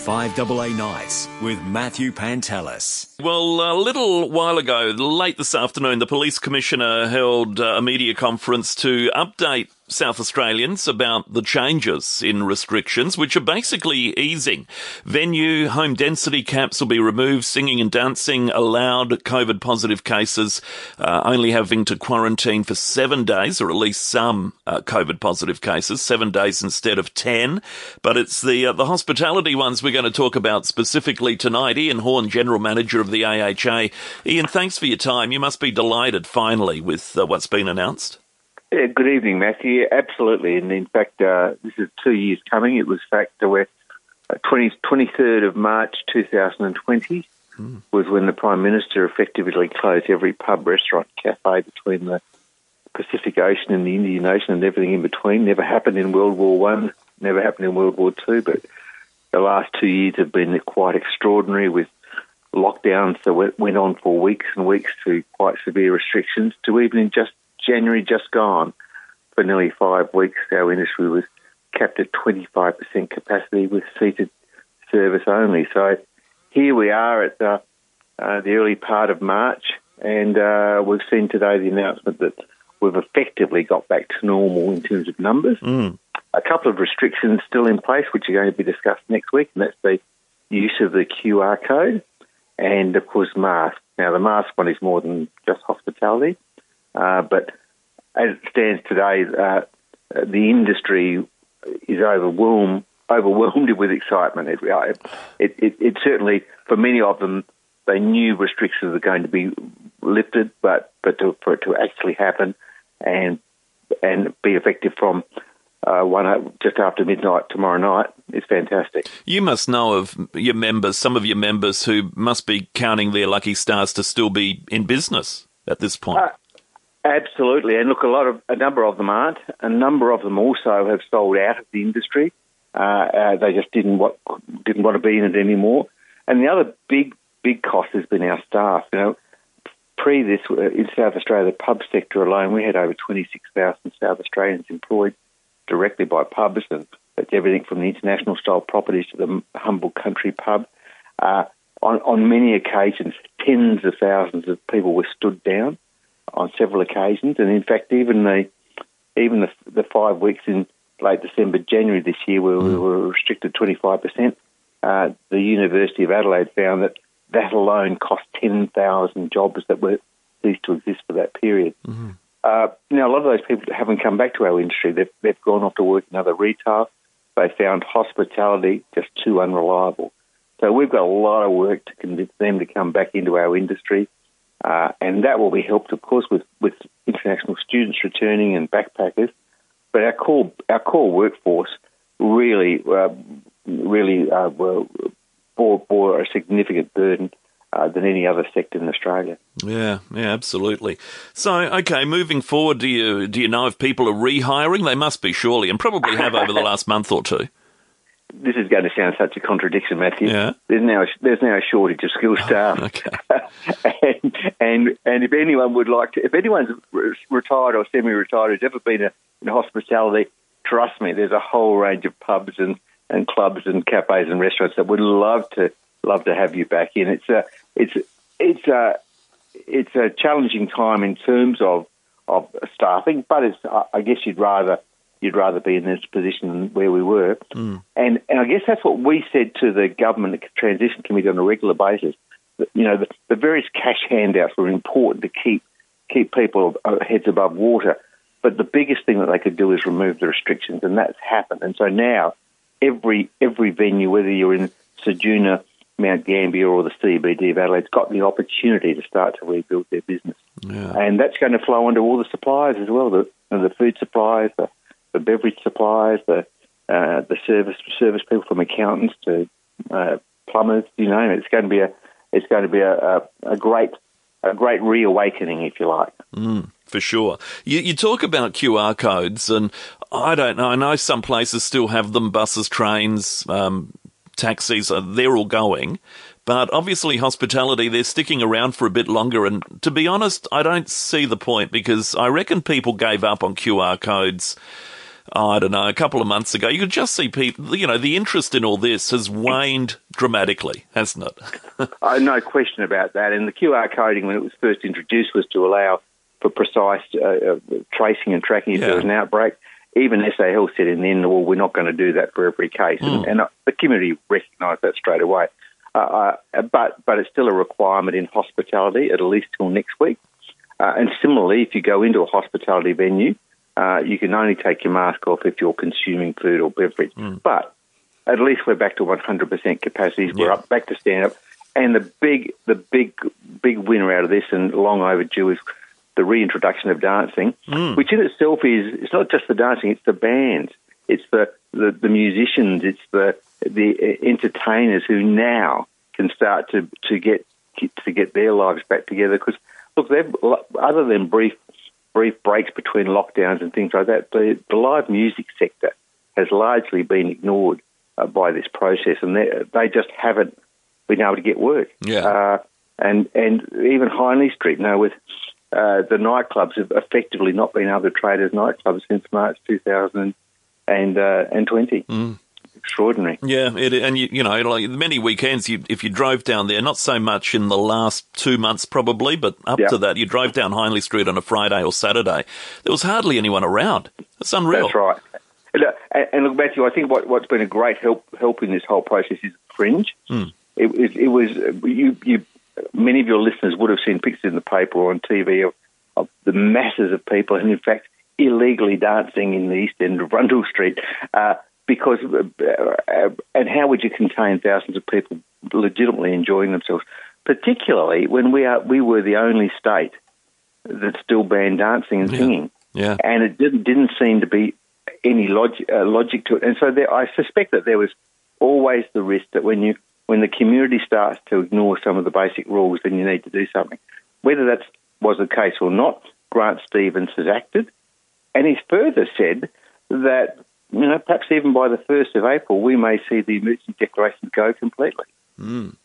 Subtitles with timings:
[0.00, 3.14] 5AA Nights with Matthew Pantelis.
[3.22, 8.14] Well, a little while ago, late this afternoon, the police commissioner held uh, a media
[8.14, 14.66] conference to update South Australians about the changes in restrictions, which are basically easing.
[15.04, 20.62] Venue, home density caps will be removed, singing and dancing allowed, COVID positive cases
[20.98, 25.60] uh, only having to quarantine for seven days, or at least some uh, COVID positive
[25.60, 27.60] cases, seven days instead of ten.
[28.02, 31.78] But it's the, uh, the hospitality ones we're going to talk about specifically tonight.
[31.78, 33.88] Ian Horne, General Manager of the AHA.
[34.24, 35.32] Ian, thanks for your time.
[35.32, 38.19] You must be delighted finally with uh, what's been announced.
[38.72, 39.84] Yeah, good evening, Matthew.
[39.90, 42.76] Absolutely, and in fact, uh, this is two years coming.
[42.76, 43.66] It was fact where
[44.28, 47.78] uh, 20, 23rd of March 2020 hmm.
[47.90, 52.22] was when the Prime Minister effectively closed every pub, restaurant, cafe between the
[52.94, 55.44] Pacific Ocean and the Indian Ocean and everything in between.
[55.44, 56.92] Never happened in World War One.
[57.20, 58.40] Never happened in World War Two.
[58.40, 58.60] But
[59.32, 61.88] the last two years have been quite extraordinary with
[62.54, 67.10] lockdowns that went on for weeks and weeks to quite severe restrictions to even in
[67.10, 67.30] just
[67.70, 68.72] January just gone,
[69.34, 71.24] for nearly five weeks, our industry was
[71.72, 72.74] capped at 25%
[73.08, 74.28] capacity with seated
[74.90, 75.68] service only.
[75.72, 75.96] So
[76.50, 77.62] here we are at the,
[78.18, 79.62] uh, the early part of March,
[80.02, 82.34] and uh, we've seen today the announcement that
[82.80, 85.58] we've effectively got back to normal in terms of numbers.
[85.60, 85.98] Mm.
[86.34, 89.50] A couple of restrictions still in place, which are going to be discussed next week,
[89.54, 90.00] and that's the
[90.48, 92.02] use of the QR code
[92.58, 93.80] and, of course, masks.
[93.96, 96.36] Now, the mask one is more than just hospitality.
[96.94, 97.50] Uh, but
[98.16, 99.60] as it stands today, uh,
[100.10, 101.26] the industry
[101.86, 104.48] is overwhelmed overwhelmed with excitement.
[104.48, 104.60] It,
[105.38, 107.44] it, it, it, certainly, for many of them,
[107.86, 109.50] they knew restrictions were going to be
[110.02, 112.54] lifted, but but to, for it to actually happen
[113.00, 113.38] and
[114.02, 115.24] and be effective from
[115.86, 119.08] uh, one just after midnight tomorrow night is fantastic.
[119.24, 123.26] You must know of your members, some of your members who must be counting their
[123.26, 126.18] lucky stars to still be in business at this point.
[126.18, 126.28] Uh,
[127.04, 129.38] Absolutely, and look, a lot of a number of them aren't.
[129.60, 132.32] A number of them also have sold out of the industry.
[132.74, 134.16] Uh, uh, they just didn't want
[134.64, 135.86] didn't want to be in it anymore.
[136.28, 138.84] And the other big big cost has been our staff.
[138.92, 139.16] You know,
[139.96, 143.48] pre this uh, in South Australia, the pub sector alone, we had over twenty six
[143.54, 145.14] thousand South Australians employed
[145.68, 146.86] directly by pubs, and
[147.16, 150.66] that's everything from the international style properties to the humble country pub.
[151.18, 151.44] Uh,
[151.82, 155.78] on, on many occasions, tens of thousands of people were stood down
[156.34, 158.48] on several occasions, and in fact, even the
[159.16, 160.66] even the, the five weeks in
[161.00, 162.80] late December, January this year, where we mm.
[162.80, 164.36] were restricted 25%,
[164.82, 166.96] uh, the University of Adelaide found that
[167.32, 169.98] that alone cost 10,000 jobs that were
[170.42, 171.74] ceased to exist for that period.
[171.86, 172.10] Mm-hmm.
[172.42, 174.92] Uh, now, a lot of those people haven't come back to our industry.
[174.92, 176.90] They've, they've gone off to work in other retail.
[177.36, 180.12] They found hospitality just too unreliable.
[180.60, 183.56] So we've got a lot of work to convince them to come back into our
[183.56, 184.08] industry.
[184.62, 186.74] Uh, and that will be helped, of course, with, with
[187.06, 189.30] international students returning and backpackers.
[189.92, 191.70] But our core our core workforce
[192.20, 193.08] really uh,
[193.66, 194.86] really uh, bore,
[195.56, 197.30] bore a significant burden
[197.72, 199.36] uh, than any other sector in Australia.
[199.64, 200.98] Yeah, yeah, absolutely.
[201.34, 204.84] So, okay, moving forward, do you do you know if people are rehiring?
[204.84, 207.48] They must be surely, and probably have over the last month or two
[208.32, 210.28] this is going to sound such a contradiction, Matthew.
[210.28, 210.52] Yeah.
[210.68, 212.82] There's now a, there's now a shortage of skilled oh, staff.
[212.82, 214.20] okay.
[214.22, 216.70] and, and and if anyone would like to, if anyone's
[217.30, 220.30] retired or semi-retired who's ever been a, in hospitality,
[220.64, 224.76] trust me, there's a whole range of pubs and, and clubs and cafes and restaurants
[224.76, 225.72] that would love to
[226.04, 227.08] love to have you back in.
[227.08, 227.92] It's a it's
[228.38, 228.98] it's a
[229.66, 231.86] it's a challenging time in terms of
[232.28, 233.58] of staffing, but it's
[233.92, 234.78] I guess you'd rather
[235.20, 237.36] you'd rather be in this position than where we were.
[237.54, 237.82] Mm.
[237.94, 241.42] And, and I guess that's what we said to the government transition committee on a
[241.42, 242.14] regular basis.
[242.74, 245.62] You know, the, the various cash handouts were important to keep
[246.10, 247.96] keep people uh, heads above water.
[248.42, 251.62] But the biggest thing that they could do is remove the restrictions, and that's happened.
[251.62, 252.34] And so now,
[252.80, 254.70] every every venue, whether you're in
[255.04, 255.62] Ceduna,
[255.98, 260.02] Mount Gambier, or the CBD of Adelaide's got the opportunity to start to rebuild their
[260.02, 260.36] business.
[260.62, 260.98] Yeah.
[260.98, 264.50] And that's going to flow onto all the suppliers as well, the, the food suppliers,
[264.56, 264.68] the
[265.12, 266.46] the beverage suppliers, the
[266.88, 269.48] uh, the service service people from accountants to
[269.90, 270.16] uh,
[270.50, 271.38] plumbers, you it.
[271.38, 271.92] It's going to be a
[272.32, 273.90] it's going to be a, a, a great
[274.42, 276.12] a great reawakening, if you like.
[276.34, 277.38] Mm, for sure.
[277.64, 279.72] You, you talk about QR codes, and
[280.10, 280.68] I don't know.
[280.68, 282.30] I know some places still have them.
[282.30, 283.92] Buses, trains, um,
[284.36, 284.90] taxis.
[284.90, 285.98] Uh, they're all going.
[286.46, 289.44] But obviously, hospitality, they're sticking around for a bit longer.
[289.44, 293.44] And to be honest, I don't see the point because I reckon people gave up
[293.44, 294.56] on QR codes
[295.32, 297.98] I don't know, a couple of months ago, you could just see people, you know,
[297.98, 301.90] the interest in all this has waned dramatically, hasn't it?
[302.02, 303.32] uh, no question about that.
[303.32, 306.00] And the QR coding, when it was first introduced, was to allow
[306.40, 307.58] for precise uh, uh,
[307.92, 308.86] tracing and tracking if yeah.
[308.86, 309.54] there was an outbreak.
[309.96, 312.46] Even SA Health said in the end, well, we're not going to do that for
[312.46, 313.00] every case.
[313.00, 313.14] Mm.
[313.14, 315.46] And, and, uh, the community recognised that straight away.
[315.94, 315.98] Uh,
[316.54, 320.18] uh, but, but it's still a requirement in hospitality, at least till next week.
[320.78, 323.34] and similarly, if you go into a hospitality venue,
[324.04, 327.14] you can only take your mask off if you're consuming food or beverage.
[327.14, 327.42] Mm.
[327.42, 327.74] But
[328.26, 330.34] at least we're back to 100% capacities.
[330.34, 331.32] We're up back to stand up.
[331.74, 333.14] And the big, the big,
[333.62, 335.58] big winner out of this, and long overdue, is
[336.16, 337.96] the reintroduction of dancing, mm.
[337.96, 340.72] which in itself is it's not just the dancing; it's the bands,
[341.06, 347.18] it's the the, the musicians, it's the the entertainers who now can start to to
[347.18, 347.46] get
[348.04, 349.38] to get their lives back together.
[349.38, 349.54] Because
[349.96, 350.34] look, they've
[350.78, 351.54] other than brief
[352.12, 355.92] brief breaks between lockdowns and things like that, the, the live music sector
[356.36, 357.82] has largely been ignored
[358.18, 360.56] uh, by this process, and they, they just haven't
[361.08, 361.88] been able to get work.
[362.00, 362.20] Yeah.
[362.26, 362.58] Uh,
[362.98, 365.12] and and even Hindley Street, you know, with
[365.72, 370.34] uh, the nightclubs have effectively not been able to trade as nightclubs since March 2020.
[370.86, 372.38] Uh, mm.
[372.82, 373.38] Extraordinary.
[373.42, 376.80] Yeah, it, and you, you, know, like many weekends, you, if you drove down there,
[376.80, 379.90] not so much in the last two months probably, but up yep.
[379.90, 382.44] to that, you drove down Hindley Street on a Friday or Saturday.
[382.82, 384.10] There was hardly anyone around.
[384.40, 384.84] It's unreal.
[384.84, 385.18] That's right.
[385.74, 388.70] And, uh, and look, Matthew, I think what, has been a great help help in
[388.70, 390.16] this whole process is fringe.
[390.30, 390.52] Mm.
[390.76, 391.50] It, it, it, was
[391.84, 392.46] you you
[392.92, 395.74] many of your listeners would have seen pictures in the paper or on TV of,
[396.16, 400.32] of the masses of people, and in fact, illegally dancing in the east end of
[400.32, 400.98] Rundle Street.
[401.32, 401.54] Uh,
[401.90, 405.38] because, uh, and how would you contain thousands of people
[405.72, 407.02] legitimately enjoying themselves?
[407.44, 410.12] Particularly when we are we were the only state
[410.84, 413.16] that still banned dancing and singing, yeah.
[413.24, 414.74] and it didn't didn't seem to be
[415.24, 416.62] any logic, uh, logic to it.
[416.62, 418.10] And so there, I suspect that there was
[418.60, 419.96] always the risk that when you
[420.26, 423.50] when the community starts to ignore some of the basic rules, then you need to
[423.50, 423.98] do something.
[424.42, 424.82] Whether that
[425.20, 427.90] was the case or not, Grant Stevens has acted,
[428.54, 429.70] and he's further said
[430.10, 430.58] that
[430.92, 434.50] you know perhaps even by the first of April we may see the emergency declaration
[434.54, 435.24] go completely.
[435.58, 435.96] Mm.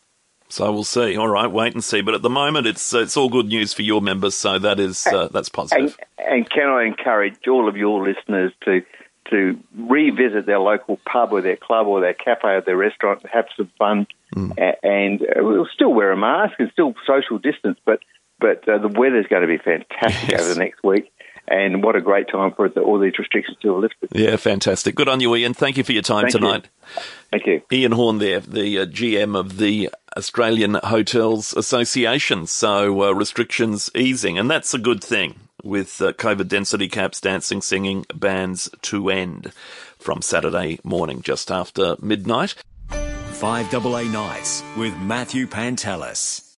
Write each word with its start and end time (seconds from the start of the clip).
So 0.47 0.71
we'll 0.71 0.83
see. 0.83 1.17
All 1.17 1.27
right, 1.27 1.51
wait 1.51 1.73
and 1.73 1.83
see. 1.83 2.01
But 2.01 2.13
at 2.13 2.21
the 2.21 2.29
moment, 2.29 2.67
it's 2.67 2.93
uh, 2.93 2.99
it's 2.99 3.17
all 3.17 3.29
good 3.29 3.47
news 3.47 3.73
for 3.73 3.81
your 3.81 4.01
members, 4.01 4.35
so 4.35 4.59
that 4.59 4.79
is 4.79 5.07
uh, 5.07 5.27
that's 5.31 5.49
positive. 5.49 5.97
And, 6.17 6.27
and 6.27 6.49
can 6.49 6.69
I 6.69 6.83
encourage 6.83 7.47
all 7.47 7.67
of 7.67 7.75
your 7.75 8.07
listeners 8.07 8.53
to 8.65 8.83
to 9.31 9.59
revisit 9.75 10.45
their 10.45 10.59
local 10.59 10.99
pub 11.11 11.31
or 11.31 11.41
their 11.41 11.57
club 11.57 11.88
or 11.88 11.99
their 11.99 12.13
cafe 12.13 12.47
or 12.47 12.61
their 12.61 12.77
restaurant 12.77 13.25
have 13.27 13.45
some 13.57 13.71
fun. 13.77 14.07
Mm. 14.35 14.75
And 14.83 15.21
uh, 15.21 15.43
we'll 15.43 15.67
still 15.73 15.93
wear 15.93 16.11
a 16.11 16.17
mask 16.17 16.53
and 16.59 16.69
still 16.71 16.93
social 17.07 17.38
distance, 17.38 17.79
but 17.85 17.99
but 18.39 18.67
uh, 18.67 18.77
the 18.77 18.89
weather's 18.89 19.27
going 19.27 19.41
to 19.41 19.47
be 19.47 19.57
fantastic 19.57 20.31
yes. 20.31 20.41
over 20.41 20.53
the 20.53 20.59
next 20.59 20.83
week. 20.83 21.11
And 21.47 21.83
what 21.83 21.95
a 21.95 22.01
great 22.01 22.27
time 22.27 22.53
for 22.53 22.69
the, 22.69 22.81
all 22.81 23.00
these 23.00 23.18
restrictions 23.19 23.57
to 23.62 23.75
be 23.75 23.81
lifted. 23.81 24.09
Yeah, 24.13 24.36
fantastic. 24.38 24.95
Good 24.95 25.07
on 25.07 25.19
you, 25.19 25.36
Ian. 25.36 25.53
Thank 25.53 25.77
you 25.77 25.83
for 25.83 25.92
your 25.92 26.01
time 26.01 26.24
Thank 26.24 26.33
tonight. 26.33 26.63
You. 26.65 27.01
Thank 27.31 27.45
you. 27.45 27.62
Ian 27.71 27.92
Horne 27.92 28.18
there, 28.18 28.39
the 28.39 28.80
uh, 28.80 28.86
GM 28.86 29.38
of 29.38 29.57
the 29.57 29.89
Australian 30.18 30.75
Hotels 30.75 31.53
Association. 31.53 32.47
So 32.47 33.03
uh, 33.03 33.12
restrictions 33.12 33.92
easing, 33.94 34.39
and 34.39 34.50
that's 34.50 34.74
a 34.74 34.80
good 34.80 35.03
thing 35.03 35.36
with 35.63 36.01
uh, 36.01 36.13
COVID 36.13 36.47
density 36.47 36.88
caps, 36.88 37.19
dancing, 37.19 37.62
singing, 37.62 38.06
bands 38.13 38.69
to 38.83 39.09
end 39.09 39.51
from 40.00 40.21
Saturday 40.21 40.80
morning 40.83 41.21
just 41.21 41.51
after 41.51 41.95
midnight. 42.01 42.56
5AA 42.89 44.12
Nights 44.12 44.63
with 44.77 44.95
Matthew 44.98 45.45
Pantelis. 45.45 46.44